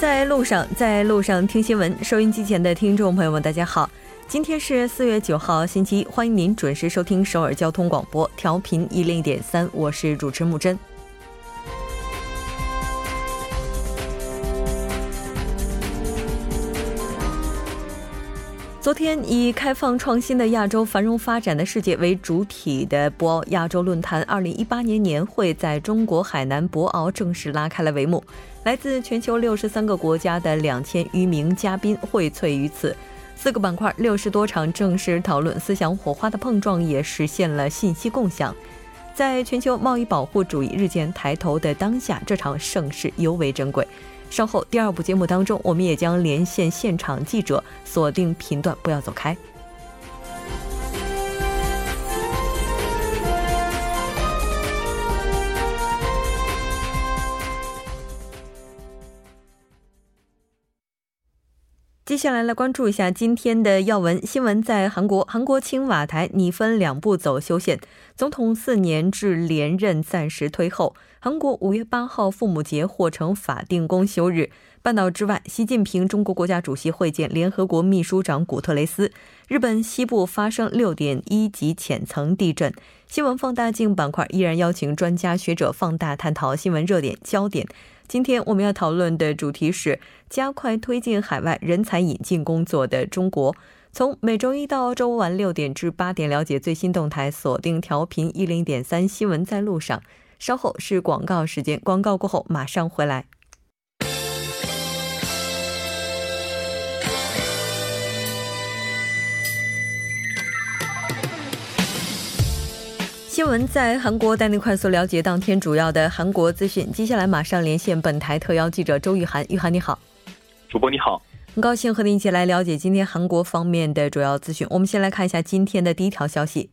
[0.00, 1.94] 在路上，在路上听新闻。
[2.02, 3.88] 收音机前的听众朋友们，大家好，
[4.26, 10.78] 今天是四月九号，星期一，欢迎您准时收听首尔交通广播，调频一零点三，我是主持木真。
[18.90, 28.20] 昨天以“开放创新的亚洲，繁荣发展的世界”为主体的博鳌亚洲论坛二零一八年年会在中国海南博鳌正式拉开了帷幕。
[28.64, 32.96] 来自全球六十三个国家的两千余名嘉宾荟萃于此，
[33.36, 38.52] 四个板块、六十多场正式讨论、思想火花的碰撞，也实现了信息共享。
[39.14, 43.86] 在全球贸易保护主义日渐抬头的当下，这场盛事尤为珍贵。
[44.30, 49.36] 稍后第二部节目当中，我们也将连线现场记者，锁定频段，不要走开。
[62.06, 64.60] 接下来来关注一下今天的要闻新闻。
[64.60, 67.78] 在韩国，韩国青瓦台拟分两步走修宪，
[68.16, 70.96] 总统四年制连任暂时推后。
[71.22, 74.48] 韩国五月八号父母节或成法定公休日。
[74.80, 79.12] 半岛之外，习近平中国国家主席会见联合国秘书长古特雷斯。
[79.46, 82.72] 日本西部发生六点一级浅层地震。
[83.06, 87.66] 新闻放大镜板块依然邀请专家学者放大探讨新闻热点焦点。
[88.08, 93.54] 今天我们要讨论的主题是加快推进海外人才引进工作的中国。
[93.92, 100.00] 从每周一到周五晚六点至八点，了解最新动态，锁定调频一零点三新闻在路上。
[100.40, 103.26] 稍后是广告时间，广告过后马上回来。
[113.28, 116.90] 新闻在韩国带您快速了解当天主要的韩国资讯。
[116.90, 119.44] 接下来马上连线本台特邀记者周玉涵。
[119.50, 119.98] 玉涵你好，
[120.70, 121.20] 主播你好，
[121.54, 124.66] 很高兴和您一起来了解今天韩国方面的主要资讯。
[124.70, 126.70] 我们先来看一下今天的第一条消息。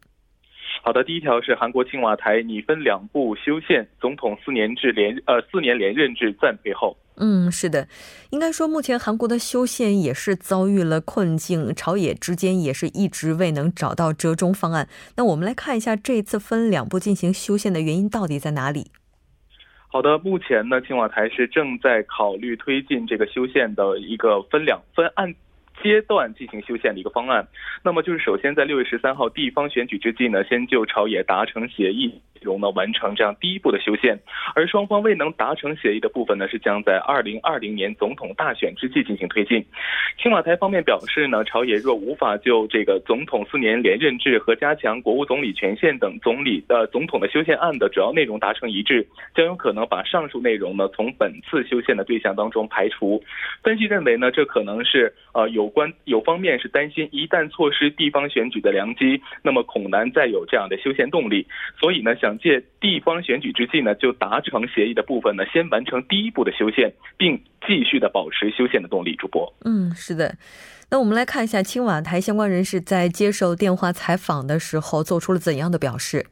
[0.87, 6.95] 好的，第一条是韩国青瓦台拟分两步修宪，总统四年制连呃四年连任制暂退后。
[7.17, 7.89] 嗯，是的，
[8.29, 14.87] 应该说目前韩国的修宪也是遭遇了困境，朝野之间也是一直未能找到折中方案。
[15.17, 18.89] 那我们来看一下这次分两步进行修宪的原因到底在哪里？
[19.89, 25.35] 好的，目前呢，青瓦台是正在考虑推进这个修宪的一个分两分按。
[25.81, 27.47] 阶段进行修宪的一个方案，
[27.83, 34.17] 那么就是首先在六月十三号地方选举之际呢，先就朝野达成协议，容呢完成这样第一步的修宪，
[34.55, 39.65] 而双方未能达成协议的部分呢，是将在二零二零年总统大选之际进行推进。
[40.17, 49.05] 青瓦台方面表示呢，朝野若无法就这个总统四年连任制和加强国务总理权限等总理呃总统的修宪案的主要内容达成一致，
[49.35, 53.21] 将有可能把上述内容呢从本次修宪的对象当中排除。
[53.61, 55.45] 分析认为呢，这可能是呃。
[55.57, 61.47] 有关有方面是担心，一旦错失地方选举的良机，那么恐难再有这样的修宪动力。
[61.79, 69.15] 所以呢，想借地方选举之际呢，就达成协议的部分呢，先完成第一步的修宪，并继续的保持修宪的动力。
[69.15, 70.35] 主播，嗯，是的。
[70.89, 76.27] 那我们来看一下青瓦台相关人士在接受电话采访的时候做出了怎样的表示。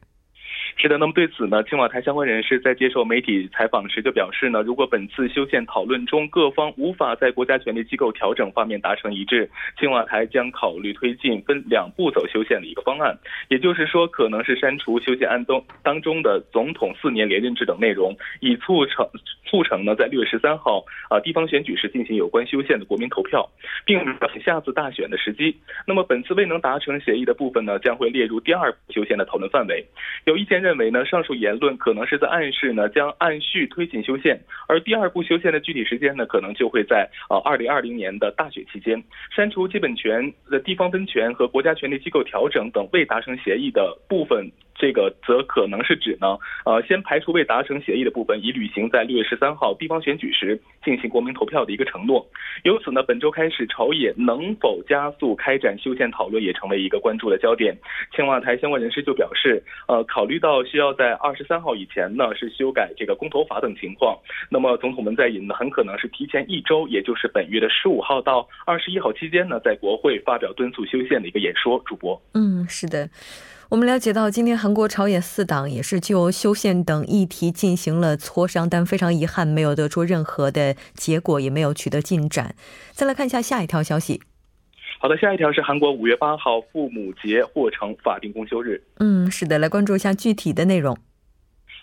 [0.77, 9.49] 是的，那么对此呢，青瓦台相关人士在接受媒体采访时就表示呢，如果本次修宪讨论中各方无法在国家权力机构调整方面达成一致，
[9.79, 13.17] 青瓦台将考虑推进分两步走修宪的一个方案，
[13.49, 19.07] 也就是说，可能是删除修宪案中当中的总统四年连任制等内容，以促成
[19.45, 23.47] 促成呢在六月十三号啊地方选举时进行有关修宪的国民投票，
[23.85, 25.55] 并等下次大选的时机。
[25.85, 29.85] 那么本次未能达成协议的部分呢，将会列入第二步修宪的讨论范围。
[30.25, 30.54] 有意见。
[30.61, 39.01] 认为呢，上述言论可能是在暗示呢，将按序推进修宪，而第二步修宪的具体时间呢，可能就会在呃二零二零年的大选期间。
[39.35, 44.49] 删除基本权的地方分权和国家权力机构调整等未达成协议的部分。
[44.75, 52.25] 这个则可能是指呢，呃，先排除未达成协议的部分，以履行在六月十三号地方选举时进行国民投票的一个承诺。
[52.63, 57.75] 由此呢，本周开始，朝野能否加速开展修宪讨论，也成为一个关注的焦点。
[58.13, 64.17] 青瓦台相关人士就表示，呃，考虑到需要在二十三号以前呢，是修改这个公投法等情况，
[64.49, 71.81] 那么总统文在寅呢，很可能是提前一周，也就是本月的十五号到二十一号期间呢，在国会发表敦促修宪的一个演说。
[71.85, 73.07] 主播，嗯，是的。
[73.75, 82.55] 我们了解到，今天韩国朝野四党也是就修宪等议题进行了磋商，但非常遗憾，没有得出任何的结果，也没有取得进展。
[82.93, 84.21] 再来看一下下一条消息。
[84.97, 88.81] 好的，下一条是韩国五月八号父母节或成法定公休日。
[88.99, 90.97] 嗯，是的，来关注一下具体的内容。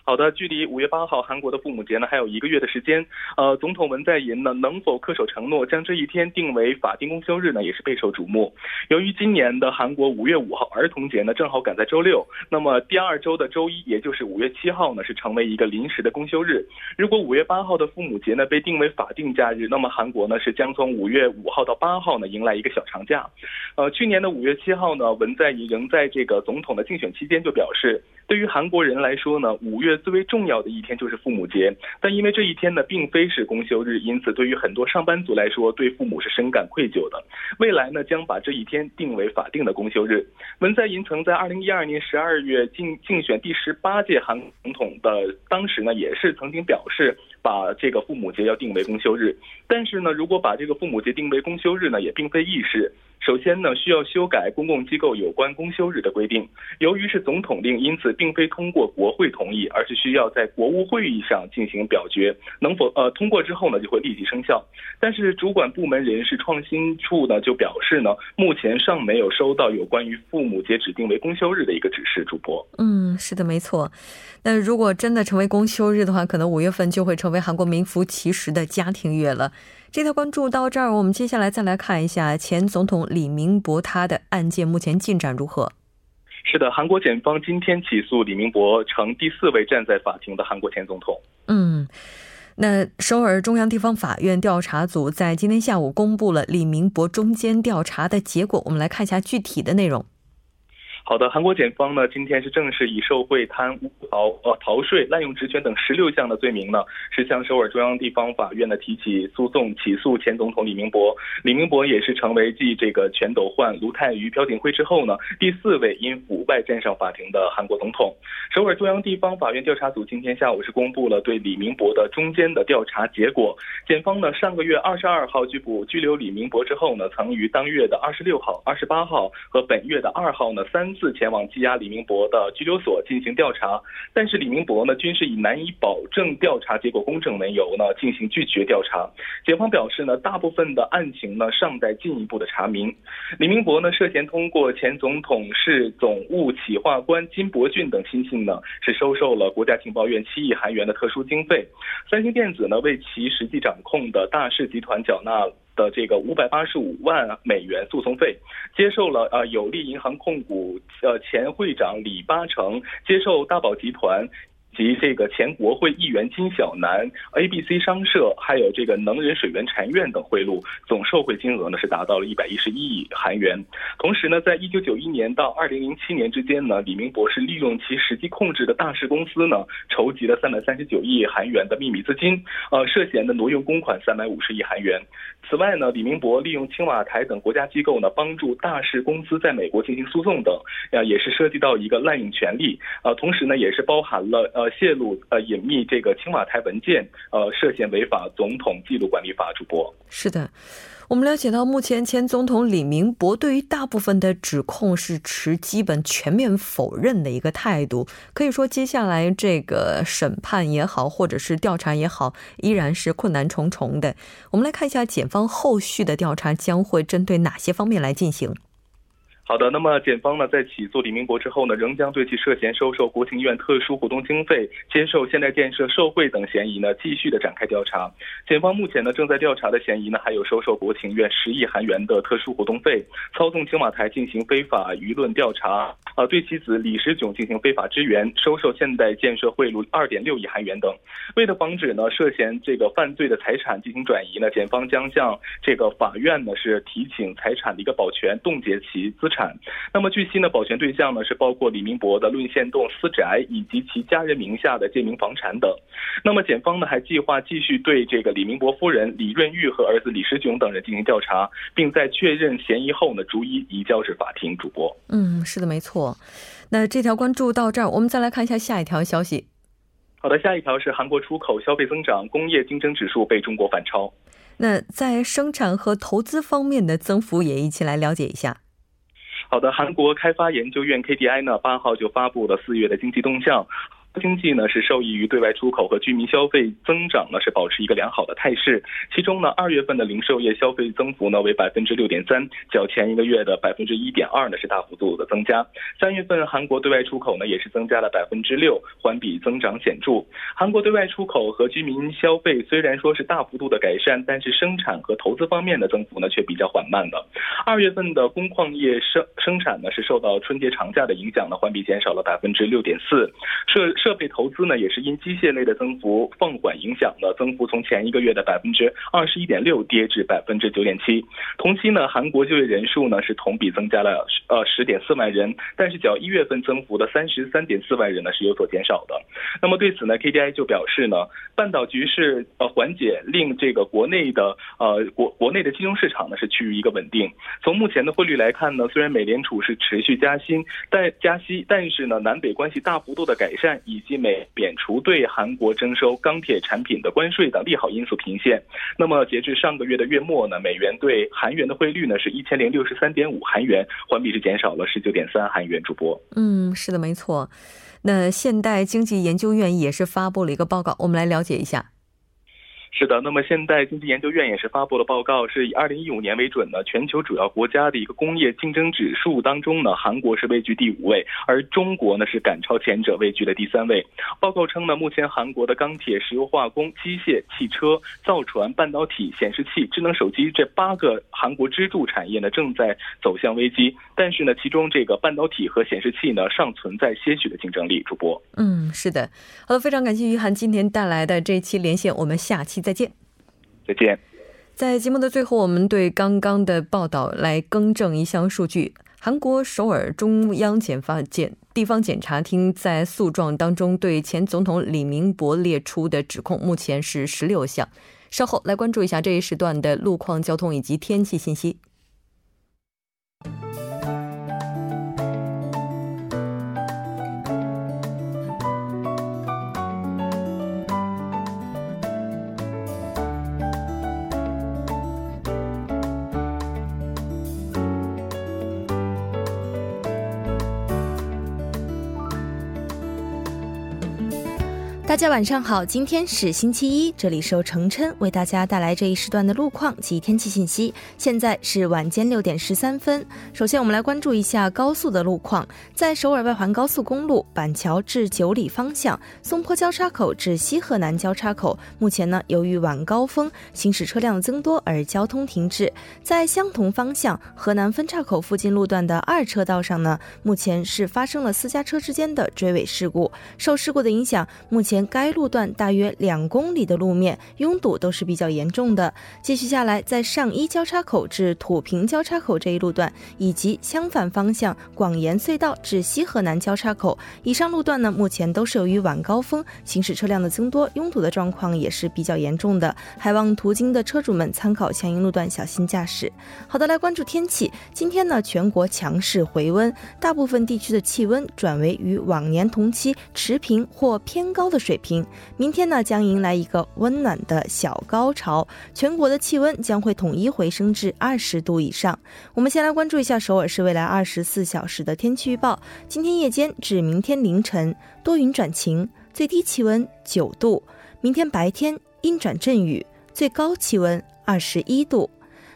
[0.05, 3.07] 好的，距离五月八号韩国的父母节呢还有一个月的时间。
[3.37, 8.53] 呃，总统文在寅呢能否恪守承诺，将这一天定为法定公休日呢，也是备受瞩目。
[8.89, 16.67] 由于今年的韩国五月五号儿童节呢正好赶在周六，那么第二周的周一，也就是五月七号呢，是成为一个临时的公休日。
[16.99, 23.25] 如果五月八号的父母节呢被定为法定假日，那么韩国呢是将从五月五号到八号呢迎来一个小长假。
[23.77, 28.03] 呃，去年的五月七号呢，文在寅仍在这个总统的竞选期间就表示。
[28.33, 31.71] 对于韩国人来说呢，五月最为重要的一天就是父母节，
[32.01, 37.23] 但因为这一天呢并非是公休日，因此对于很多上班族来说，对父母是深感愧疚的。
[37.59, 40.27] 未来呢将把这一天定为法定的公休日。
[40.61, 45.11] 文在寅曾在二零一二年十二月竞竞选第十八届韩总统的
[45.51, 49.37] 当时呢，也是曾经表示把这个父母节要定为公休日。
[49.67, 52.93] 但是呢，如果把这个父母节定为公休日呢，也并非易事。
[53.21, 56.49] 首先呢，需要修改公共机构有关公休日的规定。
[56.81, 62.35] 由于是总统令，因此并非通过国会同意，而是需要在国务会议上进行表决。
[62.61, 64.61] 能否呃通过之后呢，就会立即生效。
[64.99, 72.25] 但是主管部门人事创新处呢就表示呢，目前尚没有收到有关于父母节指定为公休日的一个指示。
[72.27, 73.91] 主播，嗯，是的，没错。
[74.45, 79.51] 那如果真的成为公休日的话，可能五月份就会成为韩国名副其实的家庭乐了。
[79.91, 85.73] 这条关注到这儿，我们接下来再来看一下前总统李明博他的案件目前进展如何。
[86.45, 91.19] 是的，韩国检方今天起诉李明博，成第四位站在法庭的韩国前总统。
[91.47, 91.87] 嗯，
[92.57, 100.05] 那首尔中央地方法院调查组在今天下午公布了李明博中间调查的结果，我们来看一下具体的内容。
[101.13, 111.15] 好的，韩国检方呢，今天是正式以受贿、贪污、逃呃逃税、滥用职权等十六项的罪名呢，是向首尔中央地方法院呢提起诉讼，起诉前总统李明博。
[111.45, 118.17] 李明博也是成为继这个全斗焕、卢泰愚、朴槿惠之后呢，第四位因腐败站上法庭的韩国总统。
[118.55, 123.55] 首尔中央地方法院调查组今天下午是公布了对李明博的中间的调查结果。
[123.87, 130.91] 检方呢，上个月二十二号拘捕拘留李明博之后呢，曾于当月的二十六号、二十八号和本月的二号呢三。
[131.03, 133.81] 次前往羁押李明博的拘留所进行调查，
[134.15, 139.11] 但是李明博呢均是以难以保证调查结果公正为由呢进行拒绝调查。
[139.45, 142.95] 检方表示呢，大部分的案情呢尚待进一步的查明。
[143.37, 151.67] 李明博呢涉嫌通过前总统市总务企划官金伯俊等亲信呢，是收受了国家情报院七亿韩元的特殊经费。
[152.09, 155.51] 三星电子呢为其实际掌控的大势集团缴纳。
[155.75, 158.37] 的这个五百八十五万美元诉讼费，
[158.77, 164.29] 接受了呃有利银行控股呃前会长李八成接受大宝集团。
[164.77, 173.63] 及这个前国会议员金小南、A B C 商社，还有这个能人水源禅院等贿赂，总受贿金额呢是达到了一百一十一亿韩元。
[173.99, 184.99] 同时呢，在一九九一年到二零零七年之间呢，李明博士利用其实际控制的大市公司呢，筹集了三百三十九亿韩元的秘密资金，呃，涉嫌的挪用公款三百五十亿韩元。
[185.51, 190.55] 此外呢，李明博利用青瓦台等国家机构呢，帮助大市公司在美国进行诉讼等，
[190.93, 194.62] 啊，也是涉及到一个滥用权力，啊，同时呢，也是包含了呃。
[194.63, 199.53] 呃，泄露呃隐秘这个青瓦台文件，呃，涉嫌违法总统记录管理法。
[199.57, 200.49] 主播是的，
[201.09, 208.07] 我们了解到，目前前总统李明博对于大部分的指控是持基本全面否认的一个态度。
[208.33, 214.15] 可以说，接下来这个审判也好，或者是调查也好，依然是困难重重的。
[214.53, 218.55] 我们来看一下，检方后续的调查将会针对哪些方面来进行。
[219.53, 228.11] 好的，那么检方呢在起诉李明博之后呢，仍将对其涉嫌收受国情院特殊活动经费、接受现代建设受贿等嫌疑呢，继续的展开调查。
[228.49, 233.05] 检方目前呢正在调查的嫌疑呢，还有收受国情院十亿韩元的特殊活动费、
[233.37, 240.91] 操纵青瓦台进行非法舆论调查、啊对其子李时炯进行非法支援、收受现代建设贿赂二点六亿韩元等。
[241.37, 249.29] 为了防止呢涉嫌这个犯罪的财产进行转移呢，检方将向这个法院呢是提请财产的一个保全，冻结其资。
[249.29, 249.42] 产。
[249.95, 255.71] 那么据悉呢，保全对象呢是包括李明博的论宪洞私宅以及其家人名下的建名房产等。
[256.25, 264.53] 那么检方呢还计划继续对这个李明博夫人李润玉和儿子李时炯等人进行调查，并在确认嫌疑后呢逐一移交至法庭。
[264.59, 266.17] 主播，嗯，是的，没错。
[266.71, 269.47] 那这条关注到这儿，我们再来看一下下一条消息。
[270.19, 274.13] 好的，下一条是韩国出口消费增长，工业竞争指数被中国反超。
[274.59, 278.59] 那在生产和投资方面的增幅也一起来了解一下。
[279.53, 283.67] 好的，韩国开发研究院 KDI 呢，八号就发布了四月的经济动向。
[284.21, 288.83] 经济呢是受益于对外出口和居民消费增长呢是保持一个良好的态势。
[289.15, 295.67] 其中呢，二月份的零售业消费增幅呢为百分之六点三，较前一个月的百分之一点二呢是大幅度的增加。
[295.99, 300.23] 三月份韩国对外出口呢也是增加了百分之六，环比增长显著。
[300.55, 307.25] 韩国对外出口和居民消费虽然说是大幅度的改善，但是生产和投资方面的增幅呢却比较缓慢的。
[307.65, 313.33] 二月份的工矿业生生产呢是受到春节长假的影响呢，环比减少了百分之六点四。
[313.67, 321.25] 设设备投资呢，也是因机械类的增幅放缓影响呢，增幅从前一个月的百分之二十一点六跌至百分之九点七。
[321.57, 329.15] 同期呢，韩国就业人数呢是同比增加了呃十点四万人，但是较一月份增幅的三十三点四万人呢是有所减少的。
[329.61, 337.31] 那么对此呢，KDI 就表示呢，半岛局势呃缓解，令这个国内的呃国国内的金融市场呢是趋于一个稳定。
[337.63, 348.63] 从目前的汇率来看呢，虽然美联储是持续加息，但加息，但是呢，南北关系大幅度的改善以及美免除对韩国征收钢铁产品的关税等利好因素频现。
[348.99, 355.81] 那么，截至上个月的月末呢，美元对韩元的汇率呢是一千零六十三点五韩元，环比是减少了十九点三韩元。
[355.83, 357.51] 主播，嗯，是的，没错。
[358.03, 361.92] 那现代经济研究院也是发布了一个报告，我们来了解一下。
[362.95, 374.07] 是的，那么现代经济研究院也是发布了报告，是以二零一五年为准呢，全球主要国家的一个工业竞争指数当中呢，韩国是位居第五位，而中国呢是赶超前者，位居了第三位。
[374.39, 383.97] 报告称呢，目前韩国的钢铁、石油化工、机械、汽车、造船、半导体、显示器、智能手机这八个韩国支柱产业呢，正在走向危机。
[384.15, 388.03] 但是呢，其中这个半导体和显示器呢，尚存在些许的竞争力。
[388.03, 389.31] 主播，嗯，是的，
[389.67, 392.82] 好的，非常感谢于涵今天带来的这一期连线，我们下期。
[392.83, 393.13] 再见，
[393.87, 394.19] 再见。
[394.75, 407.89] 在节目的最后，我们对刚刚的报道来更正一项数据：韩国首尔中央检发检地方检察厅在诉状当中对前总统李明博列出的指控，目前是十六项。
[408.31, 411.77] 稍后来关注一下这一时段的路况、交通以及天气信息。
[435.13, 440.95] 大家晚上好，今天是星期一，这里是由程琛为大家带来这一时段的路况及天气信息。
[441.19, 443.23] 现在是晚间六点十三分。
[443.53, 445.69] 首先，我们来关注一下高速的路况。
[445.95, 455.93] 在首尔外环高速公路板桥至九里方向，松坡交叉口至西河南交叉口，目前呢由于晚高峰行驶车辆增多而交通停滞。
[456.23, 463.31] 在相同方向河南分岔口附近路段的二车道上呢，目前是发生了私家车之间的追尾事故。
[463.59, 465.02] 受事故的影响，目前。
[465.07, 469.13] 该路段大约两公里的路面拥堵都是比较严重的。
[469.43, 482.95] 继续下来，在上一交叉口至土平交叉口这一路段，以及相反方向广延隧道至西河南交叉口以上路段呢，目前都是由于晚高峰行驶车辆的增多，拥堵的状况也是比较严重的。
[483.19, 486.33] 还望途经的车主们参考相应路段，小心驾驶。
[486.67, 487.71] 好的，来关注天气。
[487.93, 494.92] 今天呢，全国强势回温，大部分地区的气温转为与往年同期持平或偏高的水。
[494.93, 495.25] 水平，
[495.57, 502.19] 明天呢将迎来一个温暖的小高潮，全国的气温将会统一回升至二十度以上。
[502.53, 510.83] 我们先来关注一下首尔市未来二十四小时的天气预报：今天夜间至明天凌晨多云转晴，最低气温九度；
[511.23, 515.31] 明天白天阴转阵雨，最高气温二十一度。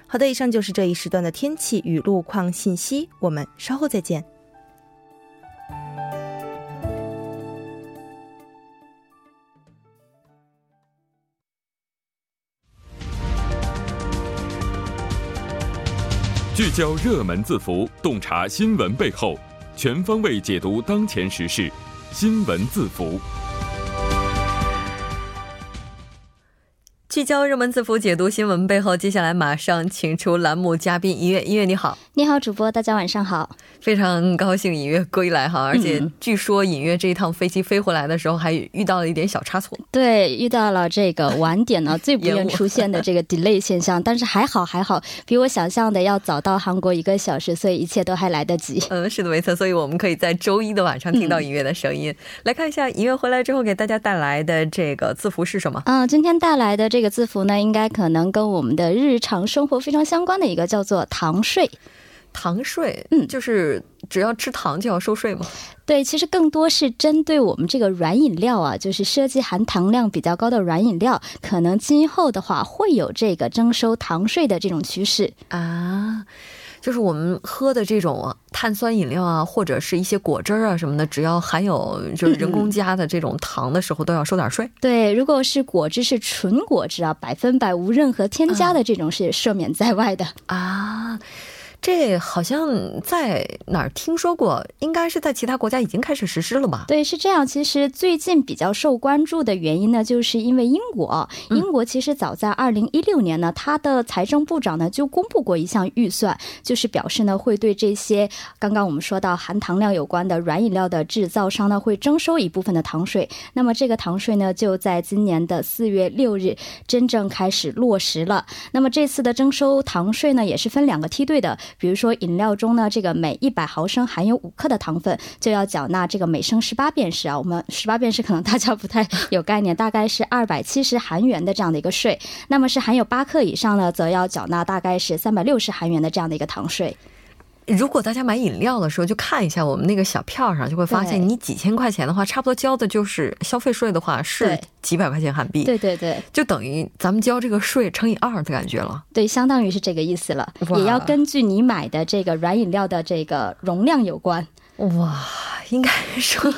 [0.06, 4.22] 好的，以上就是这一时段的天气与路况信息，我们稍后再见。
[16.66, 19.38] 聚焦热门字符，洞察新闻背后，
[19.76, 21.72] 全方位解读当前时事。
[22.10, 23.20] 新闻字符。
[27.16, 28.94] 聚焦热门字符，解读新闻背后。
[28.94, 48.78] 接下来马上请出栏目嘉宾尹月，尹月你好，你好主播，大家晚上好，非常高兴尹月归来哈，而且据说尹月这一趟飞机飞回来的时候还遇到了一点小差错，对，遇到了这个晚点呢最不愿出现的这个 delay 现象，但是还好还好，比我想象的要早到韩国一个小时，所以一切都还来得及。
[48.90, 52.14] 嗯，是的没错，所以我们可以在周一的晚上听到尹月的声音。
[52.42, 55.80] 来看一下尹月回来之后给大家带来的这个字符是什么？
[55.86, 57.05] 嗯，今天带来的这个。
[57.10, 61.70] 字符呢，应该可能跟我们的日常生活非常相关的一个叫做“糖税”。
[62.32, 65.46] 糖税，嗯，就是只要吃糖就要收税吗？
[65.86, 76.26] 对，其实更多是针对我们这个软饮料啊，就是涉及含糖量比较高的软饮料，可能今后的话会有这个征收糖税的这种趋势啊。
[76.86, 84.70] 就是我们喝的这种碳酸饮料啊，或者是一些果汁啊什么的，只要含有就是人工加的这种糖的时候，都要收点税。
[84.80, 91.18] 对，如果是果汁是纯果汁啊，百分百无任何添加的这种是赦免在外的啊。
[91.86, 96.84] 这好像在哪儿听说过，应该是在其他国家已经开始实施了吧？
[96.88, 97.46] 对，是这样。
[97.46, 108.28] 其实最近比较受关注的原因呢，就是因为英国，英国其实早在二零一六年呢，它的财政部长呢就公布过一项预算，就是表示呢会对这些
[108.58, 113.28] 刚刚我们说到含糖量有关的软饮料的制造商呢会征收一部分的糖税。
[113.52, 116.56] 那么这个糖税呢就在今年的四月六日
[116.88, 118.44] 真正开始落实了。
[118.72, 121.56] 那么这次的征收糖税呢也是分两个梯队的。
[121.78, 127.38] 比如说饮料中呢，这个每一百毫升含有五克的糖分，就要缴纳这个每升十八便士啊。
[127.38, 132.18] 我们十八便士可能大家不太有概念，大概是二百七十韩元的这样的一个税。
[132.48, 136.96] 那么是含有八克以上呢，则要缴纳大概是三百六十韩元的这样的一个糖税。
[137.66, 145.64] 如果大家买饮料的时候，就看一下我们那个小票上，就会发现你几千块钱的话，差不多交的就是消费税的话是几百块钱韩币。
[145.64, 149.02] 对对对，就等于咱们交这个税乘以二的感觉了。
[149.12, 150.52] 对，相当于是这个意思了。
[150.76, 154.46] 也要根据你买的这个软饮料的这个容量有关。
[154.76, 155.20] 哇，
[155.70, 156.52] 应该说，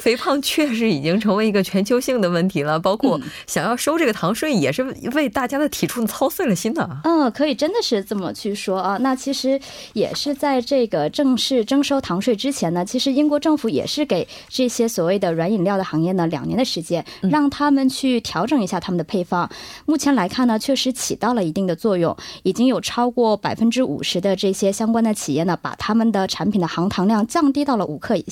[0.00, 2.78] 肥胖确实已经成为一个全球性的问题了。
[2.80, 4.82] 包括想要收这个糖税，也是
[5.12, 6.88] 为大家的体重操碎了心的。
[7.04, 8.96] 嗯，可以真的是这么去说啊。
[9.00, 9.60] 那其实
[9.92, 19.46] 也是在这个正式征收糖税之前呢，其实英国政府也是给这些所谓的软饮料的行业呢两年的时间，让他们去调整一下他们的配方。
[19.84, 27.42] 目前来看呢，确实起到了一定的作用，已经有超过百分之五十的这些相关的企业呢，把他们的产品的含糖量降。
[27.42, 28.31] 降低到了五克以下，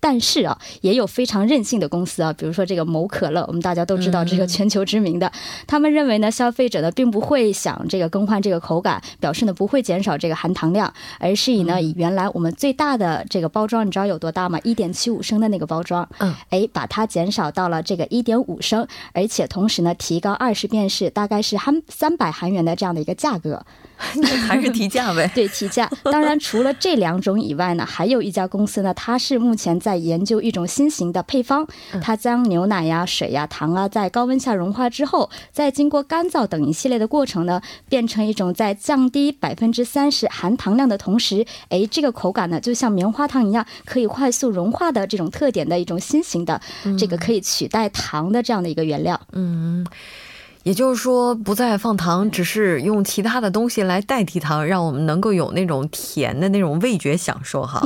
[0.00, 5.30] 但是啊，也有非常任性的公司啊，比如说这个某可乐，我们大家都知道这个全球知名的，
[5.66, 14.58] 他们认为呢，消费者呢并不会想这个更换这个口感，表示呢不会减少这个含糖量，而是以呢以原来我们最大的这个包装，你知道有多大吗？
[14.64, 23.64] 一点七五升的那个包装，嗯，哎，把它减少到了这个一点五升，而且同时呢提高二十便士，大概是含三百韩元的这样的一个价格。
[24.46, 25.28] 还是提价呗？
[25.34, 25.90] 对，提价。
[26.04, 31.66] 当然，除了这两种以外呢，还有一家公司呢，它是目前在研究一种新型的配方。
[32.02, 46.60] 它将牛奶呀、水呀、糖啊，在高温下融化之后，再经过干燥等一系列的过程呢，变成一种在降低百分之三十含糖量的同时，哎，这个口感呢，就像棉花糖一样，可以快速融化的这种特点的一种新型的
[46.98, 49.20] 这个可以取代糖的这样的一个原料。
[49.32, 49.86] 嗯。
[50.64, 57.80] 也就是说，不再放糖，只是用其他的东西来代替糖，让我们能够有那种甜的那种味觉享受哈。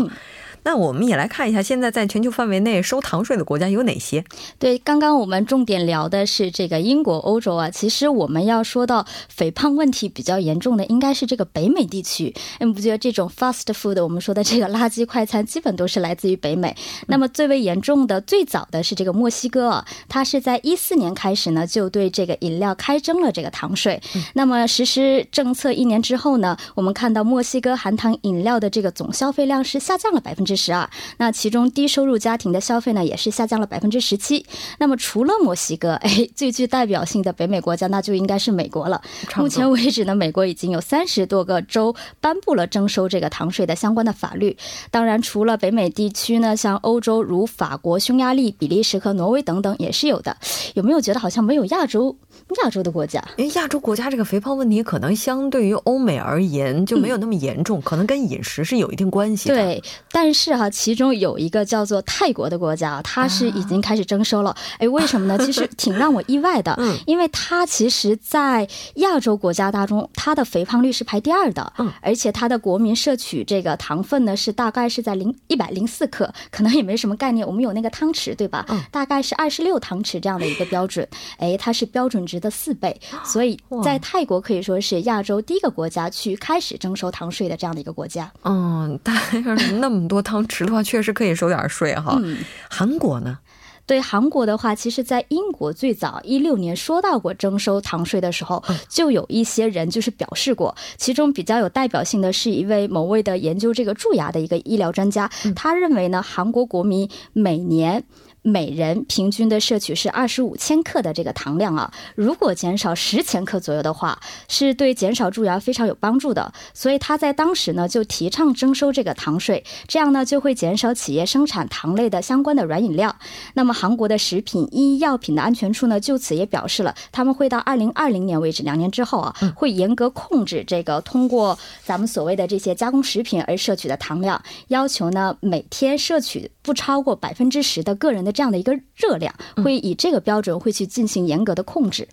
[0.64, 4.24] 那我们也来看一下，现在在全球范围内收糖税的国家有哪些？
[4.58, 7.68] 对，刚刚我们重点聊的是这个英国、欧洲啊。
[7.68, 12.32] 其实我们要说到肥胖问题比较严重的，应该是这个北美地区。
[12.60, 16.76] 你不觉得这种 fast food，我们说的这个垃圾快餐，基本都是来自于北美？
[17.08, 24.00] 那么最为严重的、最早的是这个墨西哥啊，它是在一四年开始呢，就对这个饮料开征了这个糖税。
[24.34, 30.51] 那么实施政策一年之后呢，我们看到墨西哥含糖饮料的这个总消费量是下降了百分之。
[30.56, 30.88] 十二，
[31.18, 34.44] 那其中低收入家庭的消费呢，也是下降了百分之十七。
[34.78, 39.00] 那么除了墨西哥， 哎，最具代表性的北美国家，那就应该是美国了。
[39.36, 44.56] 目前为止呢，美国已经有三十多个州颁布了征收这个糖税的相关的法律。
[44.90, 50.36] 当然，除了北美地区呢，像欧洲如法国、匈牙利、比利时和挪威等等也是有的。
[50.74, 52.16] 有没有觉得好像没有亚洲？
[52.62, 59.54] 亚洲的国家，因为亚洲国家这个肥胖问题可能相对于欧美而言就没有那么严重，可能跟饮食是有一定关系的。
[59.54, 64.54] 对，但是哈，其中有一个叫做泰国的国家，它是已经开始征收了。
[64.78, 65.38] 哎，为什么呢？
[65.44, 77.46] 其实挺让我意外的，嗯，因为它其实，在亚洲国家当中，它的肥胖率是排第二的，嗯，而且它的国民摄取这个糖分呢是大概是在零一百零四克， 可能也没什么概念。
[77.46, 78.64] 我们有那个汤匙对吧？
[78.68, 81.06] 嗯，大概是二十六汤匙这样的一个标准。
[81.38, 82.42] 哎，它是标准值。
[82.42, 88.32] 的四倍，所以在泰国可以说是亚洲第一个国家去开始征收糖税的这样的一个国家。
[88.42, 89.14] 嗯，但
[89.56, 92.20] 是那么多汤匙的话，确实可以收点税哈。
[92.68, 93.38] 韩国呢？
[93.86, 100.74] 对韩国的话，其实，在英国最早一六年说到过征收糖税的时候，就有一些人就是表示过。
[100.96, 108.02] 其中比较有代表性的是一位某位的研究这个蛀牙的一个医疗专家，他认为呢，韩国国民每年。
[108.42, 111.92] 每人平均的摄取是二十五千克的这个糖量啊。
[112.14, 116.52] 如果减少十千克左右的话，是对减少蛀牙非常有帮助的。
[116.74, 123.16] 所以他在当时呢就提倡征收这个糖税，这样呢就会减少企业生产糖类的相关的软饮料。
[123.54, 142.08] 那么韩国的食品医药品的安全处呢就此也表示了，他们会到二零二零年为止，两年之后啊，会严格控制这个通过咱们所谓的这些加工食品而摄取的糖量，要求呢每天摄取不超过百分之十的个人的这样的一个热量，会以这个标准会去进行严格的控制。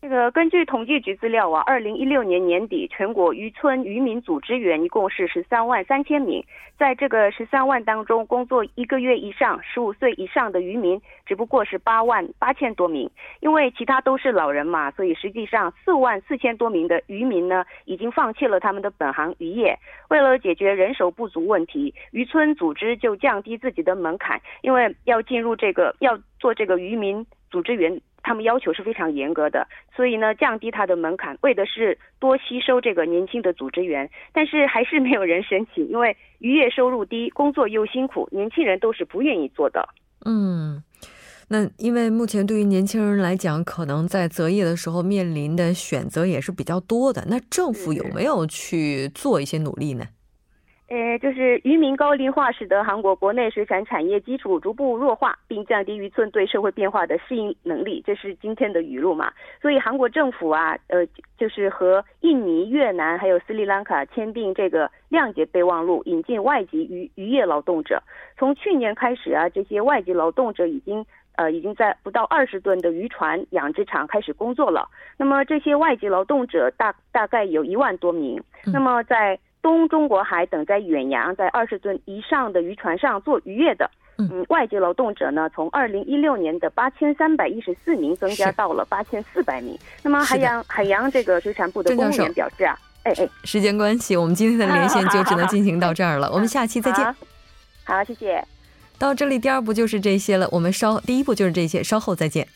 [0.02, 6.42] 这个根据统计局资料啊，二零一六年年底，全国渔村渔民组织员一共是十三万三千名。
[6.78, 13.10] 在这个十三万当中，工作一个月以上、十五岁以上的渔民只不过是八万八千多名。
[13.40, 19.78] 因为其他都是老人嘛，所以实际上四万四千多名的渔民呢，已经放弃了他们的本行渔业。
[20.08, 28.00] 为了解决人手不足问题，渔村组织就降低自己的门槛，因为要进入这个要做这个渔民组织员。
[28.22, 34.10] 他们要求是非常严格的，所以呢，降低它的门槛，为的是多吸收这个年轻的组织员。
[34.32, 39.88] 但是还是没有人申请，因为渔业收入低，工作又辛苦，年轻人都是不愿意做的。
[40.24, 40.82] 嗯，
[41.48, 47.24] 那因为目前对于年轻人来讲，可能在择业的时候面临的选择也是比较多的。
[47.28, 50.04] 那政府有没有去做一些努力呢？
[50.90, 59.32] 呃，就是渔民高龄化使得韩国国内水产产业基础逐步弱化，并降低渔村对社会变化的适应能力，这是今天的语录嘛？
[59.62, 61.06] 所以韩国政府啊，呃，
[61.38, 68.02] 就是和印尼、越南还有斯里兰卡签订这个谅解备忘录，引进外籍渔渔业劳动者。
[68.36, 74.88] 从去年开始啊，这些外籍劳动者已经呃已经在不到二十吨的渔船养殖场开始工作了。
[75.16, 78.42] 那么这些外籍劳动者大大概有一万多名。
[78.72, 89.78] 那么在东中国海等在远洋在二十吨以上的渔船上做渔业的，嗯，外籍劳动者呢，从二零一六年的八千三百一十四名增加到了八千四百名。
[90.02, 96.30] 那么海洋海洋这个水产部的公务员表示啊，哎哎，时间关系，我们今天的连线就只能进行到这儿了。
[96.32, 97.04] 我们下期再见。
[97.84, 98.42] 好，谢谢。
[98.98, 100.46] 到这里，第二步就是这些了。
[100.52, 102.46] 我们稍第一步就是这些，稍后再见。